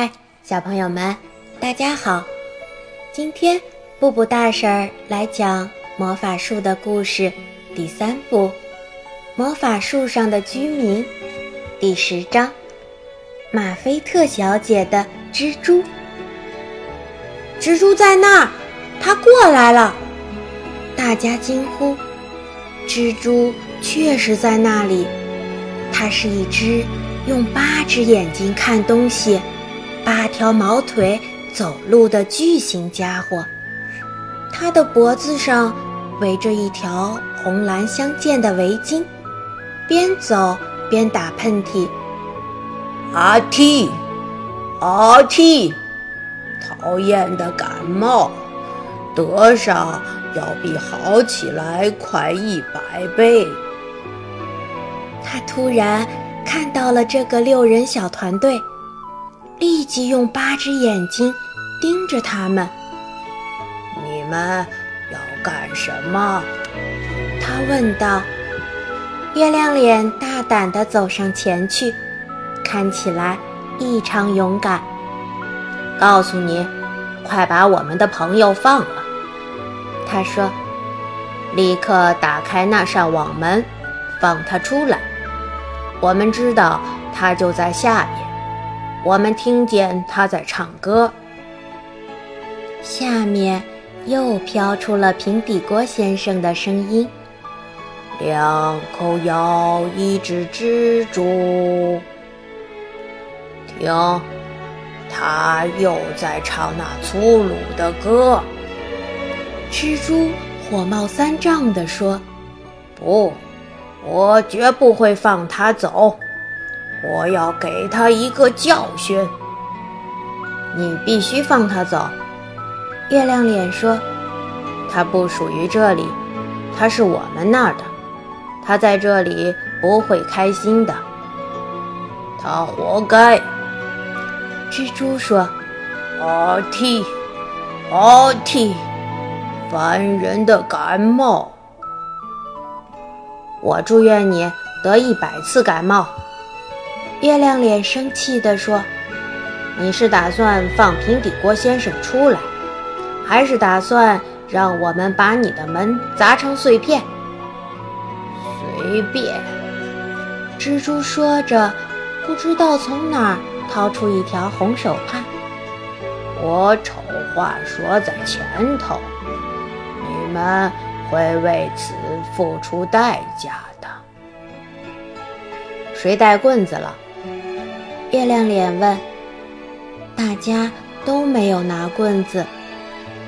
[0.00, 0.08] 嗨，
[0.44, 1.16] 小朋友们，
[1.58, 2.22] 大家好！
[3.12, 3.60] 今天
[3.98, 5.66] 布布大婶儿来讲
[5.96, 7.24] 《魔法树的故事》
[7.74, 8.46] 第三部
[9.34, 11.04] 《魔法树上的居民》
[11.80, 12.46] 第十章
[13.50, 15.82] 《马菲特小姐的蜘蛛》。
[17.60, 18.48] 蜘蛛在那儿，
[19.00, 19.92] 它过来了！
[20.94, 21.96] 大家惊呼。
[22.86, 23.52] 蜘蛛
[23.82, 25.08] 确实在那里，
[25.92, 26.84] 它是一只
[27.26, 29.40] 用八只眼睛看东西。
[30.08, 31.20] 八条毛腿
[31.52, 33.44] 走路的巨型家伙，
[34.50, 35.70] 它的脖子上
[36.18, 39.04] 围着一条红蓝相间的围巾，
[39.86, 40.56] 边走
[40.88, 41.86] 边打喷嚏。
[43.12, 43.90] 阿嚏，
[44.80, 45.74] 阿嚏，
[46.66, 48.30] 讨厌的感冒，
[49.14, 50.00] 得上
[50.34, 53.46] 要比好起来快一百倍。
[55.22, 56.08] 他突然
[56.46, 58.58] 看到了这个六人小团队。
[59.58, 61.34] 立即用八只眼睛
[61.80, 62.68] 盯着他们。
[64.04, 64.64] 你们
[65.10, 66.42] 要干什么？
[67.40, 68.20] 他问道。
[69.34, 71.94] 月亮脸大胆地走上前去，
[72.64, 73.36] 看起来
[73.78, 74.80] 异常勇敢。
[76.00, 76.66] 告诉你，
[77.24, 79.02] 快把我们的朋友放了。
[80.08, 80.50] 他说
[81.54, 83.64] ：“立刻打开那扇网门，
[84.20, 84.98] 放他出来。
[86.00, 86.80] 我们知道
[87.14, 88.26] 他就在下面。”
[89.04, 91.10] 我们听见他在唱歌。
[92.82, 93.62] 下面
[94.06, 97.08] 又飘出了平底锅先生的声音
[98.20, 102.00] ：“两口咬一只蜘蛛。”
[103.78, 104.20] 听，
[105.08, 108.42] 他又在唱那粗鲁的歌。
[109.70, 110.30] 蜘蛛
[110.70, 112.20] 火冒三丈地说
[112.96, 113.32] ：“不，
[114.04, 116.18] 我绝不会放他走。”
[117.02, 119.26] 我要给他一个教训。
[120.76, 122.08] 你必须放他走。
[123.10, 123.98] 月亮脸说
[124.92, 126.06] ：“他不属于这里，
[126.76, 127.84] 他是我们那儿的。
[128.64, 130.94] 他在这里不会开心的。
[132.40, 133.40] 他活该。”
[134.70, 135.48] 蜘蛛说
[136.20, 137.02] ：“阿嚏，
[137.90, 138.74] 阿嚏，
[139.70, 141.50] 烦人的感冒。
[143.62, 144.52] 我祝愿你
[144.84, 146.06] 得一百次感冒。”
[147.20, 148.80] 月亮脸生气地说
[149.76, 152.38] ：“你是打算放平底锅先生出来，
[153.26, 157.02] 还是打算让我们把你的门砸成碎片？”
[158.80, 159.34] 随便。
[160.60, 161.72] 蜘蛛说着，
[162.24, 163.36] 不知道从哪儿
[163.68, 165.18] 掏出一条红手帕。
[166.40, 166.94] 我丑
[167.34, 168.40] 话说在前
[168.78, 169.00] 头，
[170.08, 170.70] 你们
[171.10, 171.94] 会为此
[172.36, 173.88] 付出代价的。
[175.94, 176.94] 谁带棍子了？
[178.10, 178.96] 月亮脸问
[180.16, 180.72] ：“大家
[181.04, 182.42] 都没有拿棍子。”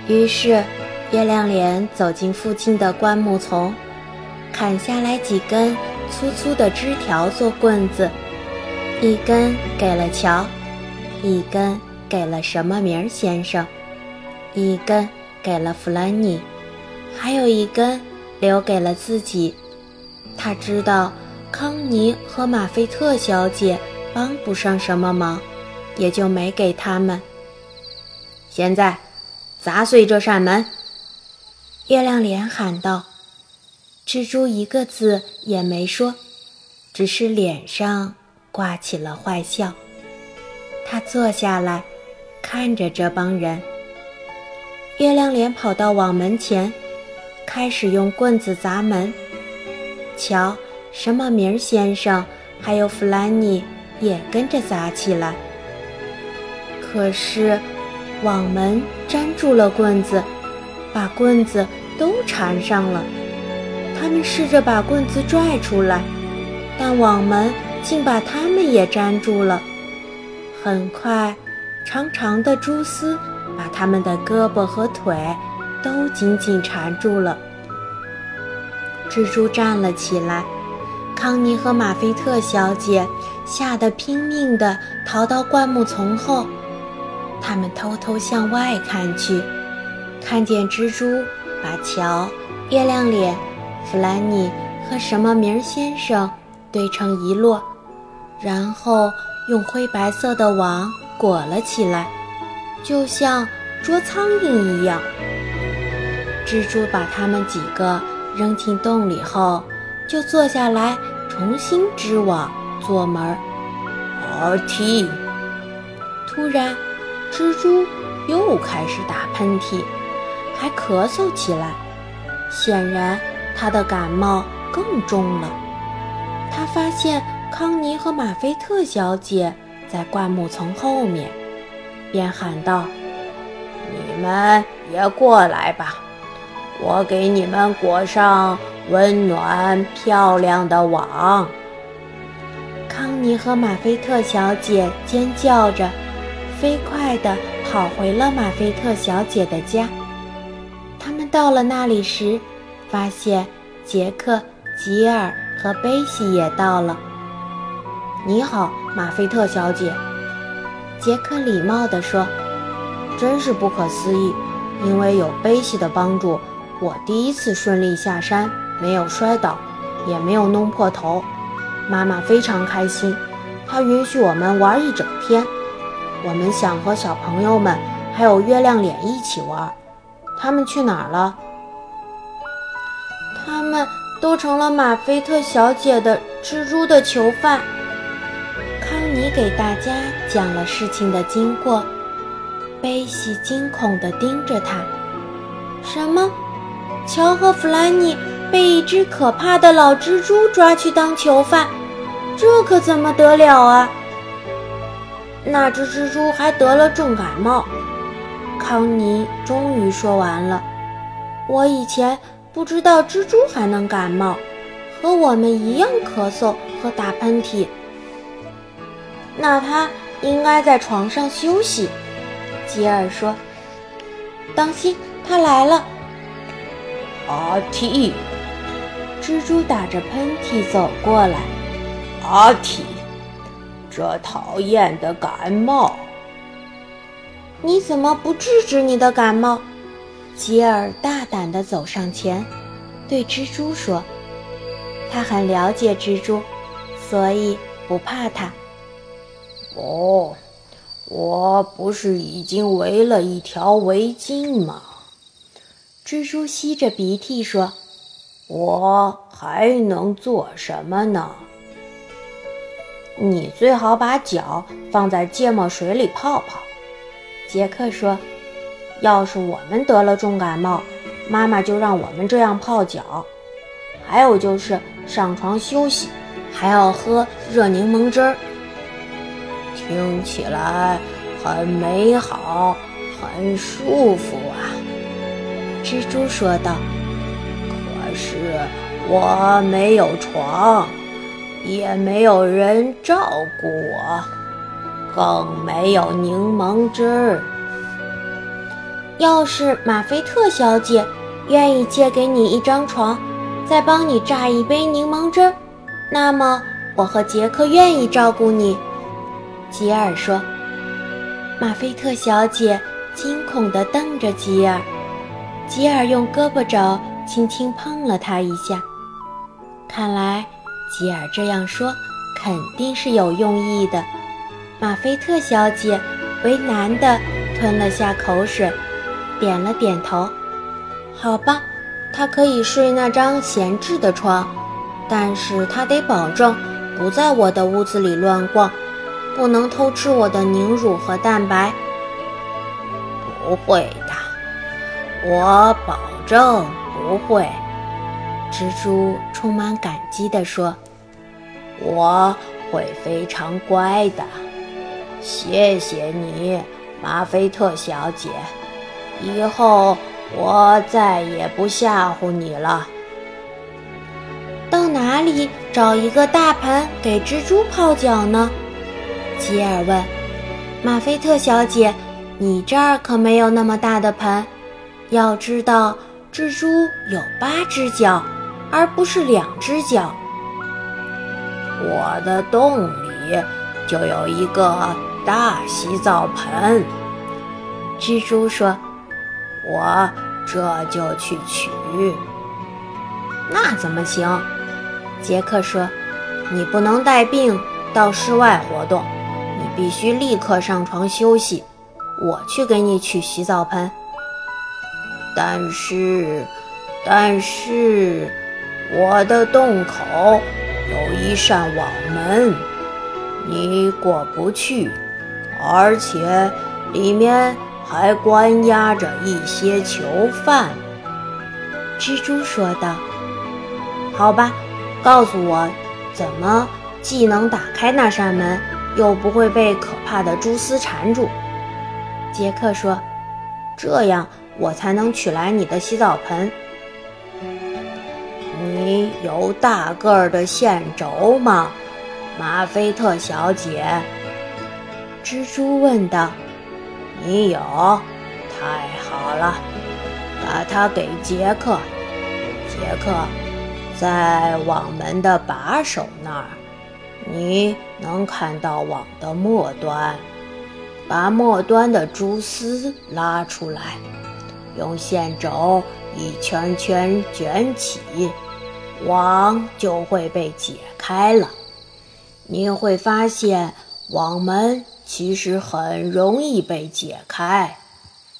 [0.08, 0.64] 于是，
[1.10, 3.74] 月亮脸走进附近的灌木丛，
[4.50, 5.76] 砍下来几根
[6.10, 8.08] 粗粗的枝条做棍子，
[9.02, 10.46] 一根给了乔，
[11.22, 13.66] 一根给了什么名先生，
[14.54, 15.06] 一根
[15.42, 16.40] 给了弗兰妮，
[17.18, 18.00] 还有一根
[18.40, 19.54] 留给了自己。
[20.38, 21.12] 他知道
[21.52, 23.78] 康妮和马菲特小姐。
[24.12, 25.40] 帮不上什么忙，
[25.96, 27.20] 也就没给他们。
[28.48, 28.98] 现在，
[29.60, 30.64] 砸碎这扇门！
[31.88, 33.04] 月亮脸喊道。
[34.06, 36.14] 蜘蛛一个字也没说，
[36.92, 38.14] 只是脸上
[38.50, 39.72] 挂起了坏笑。
[40.84, 41.84] 他坐下来，
[42.42, 43.62] 看着这帮人。
[44.98, 46.72] 月亮脸跑到网门前，
[47.46, 49.14] 开始用棍子砸门。
[50.16, 50.56] 瞧，
[50.90, 52.24] 什么明先生，
[52.60, 53.62] 还有弗兰妮。
[54.00, 55.34] 也跟着砸起来，
[56.80, 57.60] 可是
[58.22, 60.22] 网门粘住了棍子，
[60.92, 61.66] 把棍子
[61.98, 63.04] 都缠上了。
[64.00, 66.02] 他们试着把棍子拽出来，
[66.78, 67.52] 但网门
[67.82, 69.60] 竟把他们也粘住了。
[70.64, 71.36] 很快，
[71.84, 73.18] 长长的蛛丝
[73.56, 75.14] 把他们的胳膊和腿
[75.82, 77.36] 都紧紧缠住了。
[79.10, 80.42] 蜘蛛站了起来。
[81.16, 83.06] 康妮和马菲特小姐
[83.50, 86.46] 吓得拼命地逃到灌木丛后，
[87.42, 89.42] 他们偷偷向外看去，
[90.24, 91.04] 看见蜘蛛
[91.60, 92.28] 把乔、
[92.70, 93.34] 月亮脸、
[93.90, 94.48] 弗兰妮
[94.88, 96.30] 和什么名先生
[96.70, 97.60] 堆成一摞，
[98.40, 99.10] 然后
[99.48, 100.88] 用灰白色的网
[101.18, 102.08] 裹了起来，
[102.84, 103.44] 就像
[103.82, 105.00] 捉苍蝇一样。
[106.46, 108.00] 蜘蛛把他们几个
[108.36, 109.60] 扔进洞里后。
[110.08, 110.98] 就坐下来，
[111.28, 112.50] 重新织网
[112.80, 113.36] 做门。
[114.22, 115.06] 阿嚏！
[116.26, 116.74] 突然，
[117.30, 117.84] 蜘蛛
[118.28, 119.82] 又开始打喷嚏，
[120.56, 121.72] 还咳嗽起来。
[122.50, 123.18] 显然，
[123.56, 125.48] 他的感冒更重了。
[126.52, 127.22] 他发现
[127.52, 129.54] 康妮和马菲特小姐
[129.88, 131.30] 在灌木丛后面，
[132.10, 132.84] 便喊道
[133.90, 135.94] ：“你们也过来吧，
[136.80, 138.56] 我给你们裹上
[138.90, 141.46] 温暖漂亮的网。”
[143.20, 145.86] 康妮和马菲特小姐尖叫着，
[146.58, 147.36] 飞快地
[147.70, 149.86] 跑回了马菲特小姐的家。
[150.98, 152.40] 他们到了那里时，
[152.88, 153.46] 发现
[153.84, 154.40] 杰克、
[154.74, 156.96] 吉尔和贝西也到了。
[158.26, 159.92] 你好，马菲特小姐，
[160.98, 162.26] 杰克礼貌地说
[163.20, 164.32] ：“真是不可思议，
[164.86, 166.40] 因为有贝西的帮助，
[166.80, 168.50] 我第一次顺利下山，
[168.80, 169.58] 没有摔倒，
[170.06, 171.22] 也没有弄破头。”
[171.90, 173.16] 妈妈非常开心，
[173.66, 175.44] 她允许我们玩一整天。
[176.24, 177.76] 我们想和小朋友们
[178.14, 179.68] 还有月亮脸一起玩，
[180.38, 181.34] 他们去哪儿了？
[183.44, 183.84] 他们
[184.20, 187.60] 都成了马菲特小姐的蜘蛛的囚犯。
[188.80, 189.92] 康妮给大家
[190.32, 191.84] 讲了事情的经过，
[192.80, 194.76] 贝西惊恐地盯着他。
[195.82, 196.30] 什么？
[197.04, 198.16] 乔和弗兰尼
[198.52, 201.66] 被一只可怕的老蜘蛛抓去当囚犯？
[202.40, 203.90] 这可怎么得了啊！
[205.44, 207.66] 那只蜘蛛还得了重感冒。
[208.58, 210.62] 康妮终于说完了。
[211.46, 212.18] 我以前
[212.50, 214.38] 不知道蜘蛛还能感冒，
[215.02, 217.66] 和我们一样咳嗽和打喷嚏。
[219.36, 219.86] 那它
[220.22, 221.90] 应该在床上休息。
[222.66, 223.34] 吉尔说
[224.56, 224.96] ：“当心，
[225.28, 225.84] 它来了！”
[227.28, 228.12] 阿嚏！
[229.20, 231.36] 蜘蛛打着喷嚏走过来。
[232.22, 232.84] 阿提，
[233.90, 235.96] 这讨厌的感冒！
[237.62, 239.60] 你怎么不制止你的感冒？
[240.36, 242.44] 吉尔大胆地走上前，
[243.08, 244.02] 对蜘蛛说
[245.12, 246.40] ：“他很了解蜘蛛，
[247.08, 247.58] 所以
[247.88, 248.52] 不怕它。”
[249.76, 250.34] 哦，
[251.06, 254.82] 我不是已经围了一条围巾吗？
[256.06, 257.72] 蜘蛛吸着鼻涕说
[258.48, 261.34] ：“我还能做什么呢？”
[263.16, 266.60] 你最好把脚放在芥末水里泡泡，
[267.46, 268.16] 杰克说
[269.02, 270.80] ：“要是我们得了重感冒，
[271.28, 273.24] 妈妈就让我们这样泡脚。
[274.06, 276.08] 还有就是上床休息，
[276.52, 278.36] 还要喝热柠檬汁儿。
[279.76, 280.98] 听起来
[281.44, 282.76] 很美好，
[283.20, 284.72] 很舒服啊。”
[285.84, 286.76] 蜘蛛说道。
[288.08, 288.60] “可是
[289.08, 290.88] 我没有床。”
[291.64, 294.24] 也没有人照顾我，
[295.14, 297.42] 更没有柠檬汁儿。
[299.18, 301.04] 要是马菲特小姐
[301.48, 303.18] 愿意借给你一张床，
[303.66, 305.52] 再帮你榨一杯柠檬汁儿，
[306.10, 306.62] 那么
[306.96, 308.76] 我和杰克愿意照顾你。”
[309.70, 310.40] 吉尔说。
[311.60, 312.80] 马菲特小姐
[313.14, 314.80] 惊恐地瞪着吉尔，
[315.68, 316.98] 吉尔用胳膊肘
[317.28, 318.82] 轻轻碰了她一下，
[319.86, 320.46] 看来。
[320.90, 321.94] 吉尔这样说，
[322.34, 324.04] 肯定是有用意的。
[324.80, 326.00] 马菲特小姐
[326.42, 327.18] 为难地
[327.56, 328.72] 吞了下口水，
[329.38, 330.28] 点了点头。
[331.14, 331.62] 好吧，
[332.12, 334.48] 他可以睡那张闲置的床，
[335.08, 336.56] 但是他得保证
[336.98, 338.70] 不在我的屋子里乱逛，
[339.36, 341.72] 不能偷吃我的凝乳和蛋白。
[343.44, 347.48] 不会的，我保证不会。
[348.50, 350.74] 蜘蛛充满感激地说
[351.80, 352.34] ：“我
[352.70, 354.24] 会非常乖的，
[355.20, 356.60] 谢谢你，
[357.02, 358.28] 马菲特小姐。
[359.22, 359.96] 以后
[360.36, 362.86] 我再也不吓唬你了。”
[364.68, 368.50] 到哪里找一个大盆给蜘蛛泡脚呢？
[369.38, 370.02] 吉尔问。
[370.82, 371.94] 马菲特小姐，
[372.38, 374.44] 你这儿可没有那么大的盆。
[375.10, 375.96] 要知道，
[376.32, 376.66] 蜘蛛
[377.12, 378.22] 有八只脚。
[378.70, 380.14] 而不是两只脚。
[381.82, 383.42] 我的洞里
[383.86, 386.84] 就有一个大洗澡盆。
[387.98, 388.76] 蜘蛛说
[389.66, 390.08] ：“我
[390.46, 391.70] 这就去取。”
[393.50, 394.40] 那怎么行？
[395.22, 395.88] 杰克说
[396.50, 397.58] ：“你不能带病
[397.92, 399.04] 到室外活动，
[399.58, 401.64] 你必须立刻上床休息。
[402.22, 403.90] 我去给你取洗澡盆。”
[405.36, 406.46] 但是，
[407.04, 408.30] 但是。
[408.92, 410.40] 我的洞口
[410.90, 412.54] 有一扇网门，
[413.46, 414.90] 你过不去。
[415.62, 416.50] 而且
[416.92, 417.54] 里面
[417.84, 420.02] 还关押着一些囚
[420.44, 420.70] 犯。”
[422.00, 422.94] 蜘蛛说道。
[424.16, 424.52] “好吧，
[425.02, 425.68] 告诉我，
[426.14, 426.66] 怎么
[427.02, 428.58] 既能打开那扇门，
[428.96, 431.28] 又不会被可怕的蛛丝缠住？”
[432.32, 432.98] 杰克说
[433.76, 434.26] ：“这样
[434.58, 436.50] 我才能取来你的洗澡盆。”
[438.90, 441.70] 你有大个儿的线轴吗，
[442.40, 443.86] 马菲特小姐？
[445.22, 446.28] 蜘蛛问道。
[447.24, 447.60] “你有，
[448.50, 449.54] 太好了，
[450.44, 451.78] 把它给杰克。
[452.68, 453.12] 杰克，
[453.96, 456.46] 在网门的把手那儿，
[457.32, 460.16] 你能看到网的末端。
[461.06, 463.82] 把末端的蛛丝拉出来，
[464.76, 465.80] 用线轴
[466.16, 468.00] 一圈圈卷起。”
[469.06, 471.50] 网就会被解开了，
[472.46, 473.72] 你会发现
[474.10, 477.76] 网门其实很容易被解开，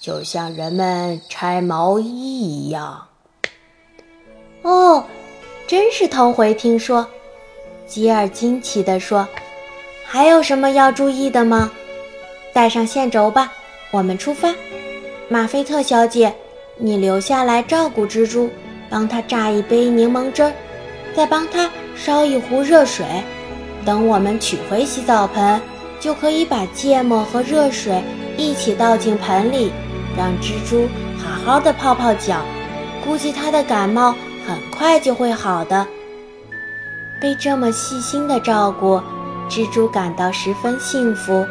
[0.00, 3.06] 就像人们拆毛衣一样。
[4.62, 5.04] 哦，
[5.66, 7.06] 真是头回听说！
[7.86, 9.26] 吉尔惊奇地说
[10.04, 11.70] ：“还有什么要注意的吗？
[12.52, 13.52] 带上线轴吧，
[13.90, 14.54] 我们出发。
[15.28, 16.34] 马菲特小姐，
[16.76, 18.50] 你留下来照顾蜘蛛。”
[18.90, 20.52] 帮他榨一杯柠檬汁儿，
[21.16, 23.06] 再帮他烧一壶热水。
[23.86, 25.58] 等我们取回洗澡盆，
[26.00, 28.02] 就可以把芥末和热水
[28.36, 29.72] 一起倒进盆里，
[30.16, 32.42] 让蜘蛛好好的泡泡脚。
[33.02, 34.14] 估计它的感冒
[34.46, 35.86] 很快就会好的。
[37.20, 39.00] 被这么细心的照顾，
[39.48, 41.46] 蜘蛛感到十分幸福。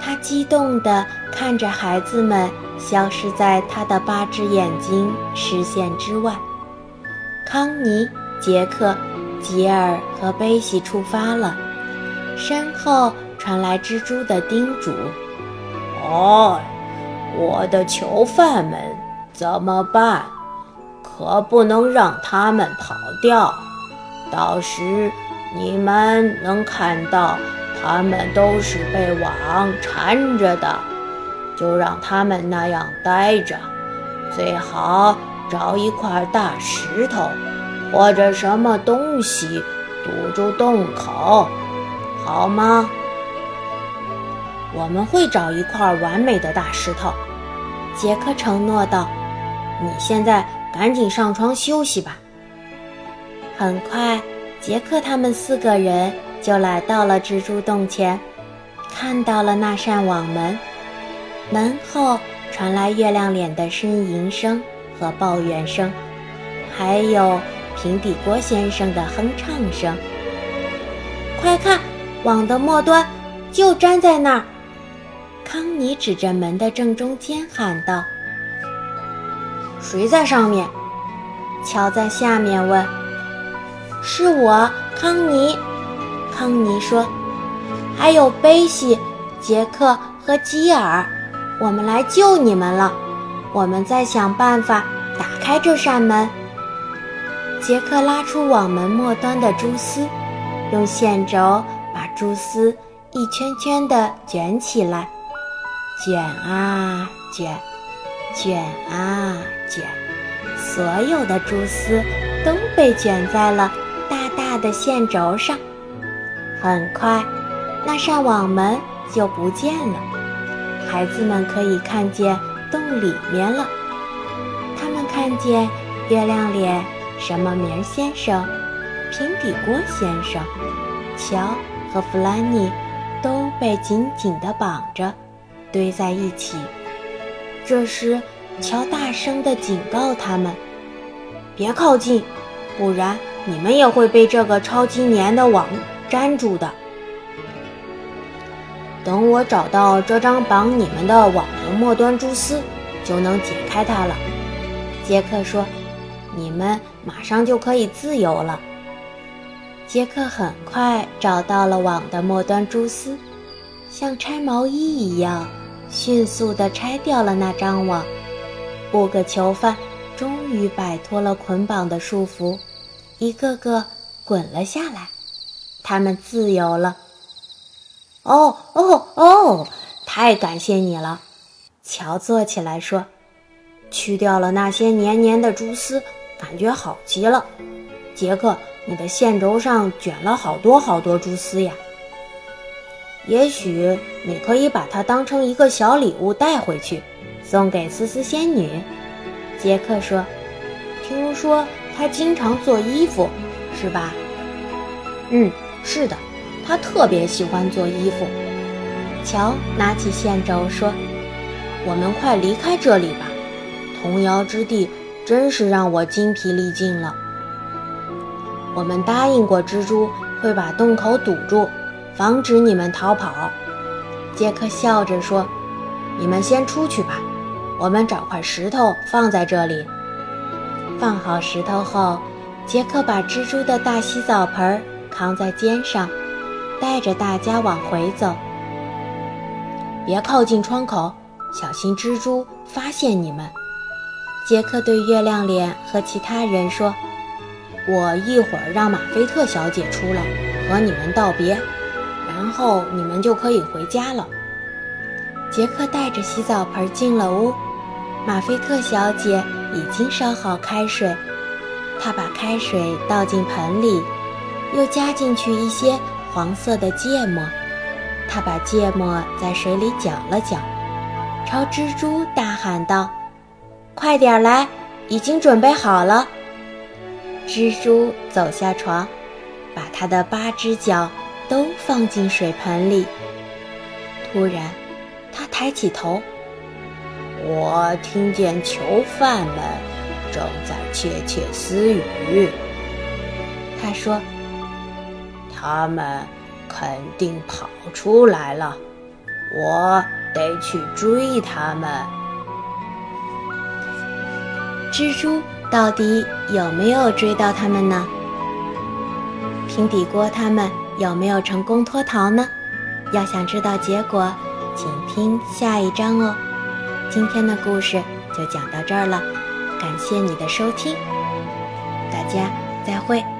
[0.00, 6.34] 它激动地看着孩子们消失在它的八只眼睛视线之外。
[7.44, 8.08] 康妮、
[8.40, 8.96] 杰克、
[9.40, 11.54] 吉尔和贝西出发了，
[12.36, 14.90] 身后传来蜘蛛的叮嘱
[16.02, 16.58] ：“哦，
[17.36, 18.80] 我的囚犯们
[19.32, 20.22] 怎么办？
[21.02, 23.54] 可不能让他们跑掉。
[24.32, 25.10] 到时
[25.54, 27.38] 你们能看到
[27.80, 30.76] 他们都是被网缠着的，
[31.56, 33.56] 就让他们那样待着，
[34.34, 35.16] 最好。”
[35.50, 37.28] 找一块大石头，
[37.92, 39.62] 或者什么东西
[40.04, 41.48] 堵住洞口，
[42.24, 42.88] 好吗？
[44.72, 47.12] 我们会找一块完美的大石头。
[47.96, 49.08] 杰克承诺道
[49.80, 52.16] ：“你现在赶紧上床休息吧。”
[53.56, 54.20] 很快，
[54.60, 58.18] 杰克他们四个人就来到了蜘蛛洞前，
[58.92, 60.58] 看到了那扇网门，
[61.50, 62.18] 门后
[62.50, 64.60] 传来月亮脸的呻吟声。
[64.98, 65.90] 和抱怨声，
[66.76, 67.40] 还有
[67.76, 69.96] 平底锅先生的哼唱声。
[71.40, 71.78] 快看，
[72.22, 73.06] 网的末端
[73.52, 74.44] 就粘在那儿！
[75.44, 78.02] 康妮指着门的正中间喊道
[79.80, 80.66] ：“谁在上面？”
[81.66, 82.84] 乔在下面问
[84.02, 85.56] ：“是我，康妮。”
[86.34, 87.06] 康妮说
[87.96, 88.98] ：“还有贝西、
[89.40, 91.06] 杰克和基尔，
[91.60, 92.92] 我们来救你们了。”
[93.54, 94.84] 我们再想办法
[95.16, 96.28] 打开这扇门。
[97.62, 100.06] 杰克拉出网门末端的蛛丝，
[100.72, 102.76] 用线轴把蛛丝
[103.12, 105.08] 一圈圈地卷起来，
[106.04, 107.56] 卷啊卷，
[108.34, 109.36] 卷啊
[109.70, 109.84] 卷，
[110.58, 112.02] 所有的蛛丝
[112.44, 113.72] 都被卷在了
[114.10, 115.56] 大大的线轴上。
[116.60, 117.24] 很快，
[117.86, 118.76] 那扇网门
[119.14, 119.98] 就不见了，
[120.90, 122.36] 孩子们可以看见。
[122.74, 123.68] 洞里面了，
[124.76, 125.70] 他们看见
[126.08, 126.84] 月亮脸、
[127.20, 128.44] 什么名先生、
[129.12, 130.42] 平底锅先生、
[131.16, 131.54] 乔
[131.92, 132.68] 和弗兰尼
[133.22, 135.14] 都被紧紧地绑着，
[135.70, 136.56] 堆在一起。
[137.64, 138.20] 这时，
[138.60, 140.52] 乔大声地警告他们
[141.54, 142.24] ：“别靠近，
[142.76, 145.64] 不然你们也会被这个超级粘的网
[146.10, 146.68] 粘住的。”
[149.04, 152.60] 等我找到这张绑你们的网的末端蛛丝，
[153.04, 154.14] 就能解开它了。
[155.08, 155.64] 杰克说
[156.36, 158.60] ：“你们马上就可以自由了。”
[159.88, 163.16] 杰克很快找到了网的末端蛛丝，
[163.90, 165.48] 像拆毛衣一样，
[165.90, 168.04] 迅速地拆掉了那张网。
[168.92, 169.76] 五个囚犯
[170.16, 172.58] 终于摆脱了捆绑的束缚，
[173.18, 173.84] 一个个
[174.24, 175.08] 滚了下来，
[175.82, 176.96] 他们自由了。
[178.22, 179.66] 哦哦哦！
[180.06, 181.20] 太感谢你了，
[181.86, 183.04] 乔坐起来说
[183.92, 186.02] ：“去掉了那些黏黏的蛛丝，
[186.38, 187.44] 感觉好极了。”
[188.16, 191.74] 杰克，你的线轴上卷了好多好多蛛丝呀！
[193.26, 197.02] 也许你可以把它当成一个小礼物带回去，
[197.44, 198.70] 送给思思仙女。”
[199.62, 200.24] 杰克说
[201.06, 203.28] ：“听说她经常做衣服，
[203.78, 204.14] 是吧
[205.28, 205.52] ？”“嗯，
[205.84, 206.16] 是的，
[206.66, 208.26] 她特别喜欢做衣服。”
[209.22, 210.92] 乔拿起线轴说
[211.86, 213.26] ：“我们快离开这里吧，
[214.00, 214.88] 童谣之地
[215.26, 217.14] 真是让我精疲力尽了。”
[218.74, 220.08] 我们答应过蜘蛛
[220.42, 221.68] 会把洞口堵住，
[222.14, 223.50] 防止你们逃跑。”
[224.34, 225.46] 杰克笑着说
[226.18, 227.20] ，“你们先出去吧，
[227.78, 229.86] 我们找块石头放在这里。”
[230.98, 232.18] 放好石头后，
[232.66, 236.08] 杰克把蜘蛛的大洗澡盆扛在肩上，
[236.80, 238.34] 带着大家往回走。
[240.06, 241.12] 别靠近窗口，
[241.54, 243.48] 小心蜘蛛发现你们。
[244.44, 246.92] 杰克对月亮脸和其他人说
[247.88, 250.22] ：“我一会儿让马菲特小姐出来
[250.68, 251.56] 和你们道别，
[252.28, 254.26] 然后你们就可以回家了。”
[255.52, 257.54] 杰克带着洗澡盆进了屋，
[258.26, 259.42] 马菲特小姐
[259.72, 261.16] 已经烧好开水，
[262.00, 264.02] 她把开水倒进盆里，
[264.74, 265.96] 又加进去一些
[266.32, 267.42] 黄色的芥末。
[268.28, 270.56] 他把芥末在水里搅了搅，
[271.46, 273.10] 朝蜘蛛大喊道
[273.94, 274.66] ：“快点来，
[275.08, 276.26] 已经准备好了。”
[277.46, 279.06] 蜘蛛走下床，
[279.74, 281.08] 把它的八只脚
[281.48, 283.06] 都放进水盆里。
[284.32, 284.70] 突然，
[285.32, 286.20] 他抬起头，
[287.44, 288.80] 我听见囚
[289.18, 289.56] 犯们
[290.32, 292.48] 正在窃窃私语。
[293.80, 294.20] 他说
[295.54, 296.20] ：“他们。”
[296.66, 298.76] 肯定跑出来了，
[299.56, 301.88] 我得去追他们。
[304.92, 308.06] 蜘蛛到底有没有追到他们呢？
[309.68, 312.46] 平底锅他们有没有成功脱逃呢？
[313.12, 314.32] 要想知道结果，
[314.76, 316.34] 请听下一章哦。
[317.10, 318.02] 今天的故事
[318.36, 319.22] 就讲到这儿了，
[319.80, 320.94] 感谢你的收听，
[322.12, 322.50] 大家
[322.86, 323.33] 再会。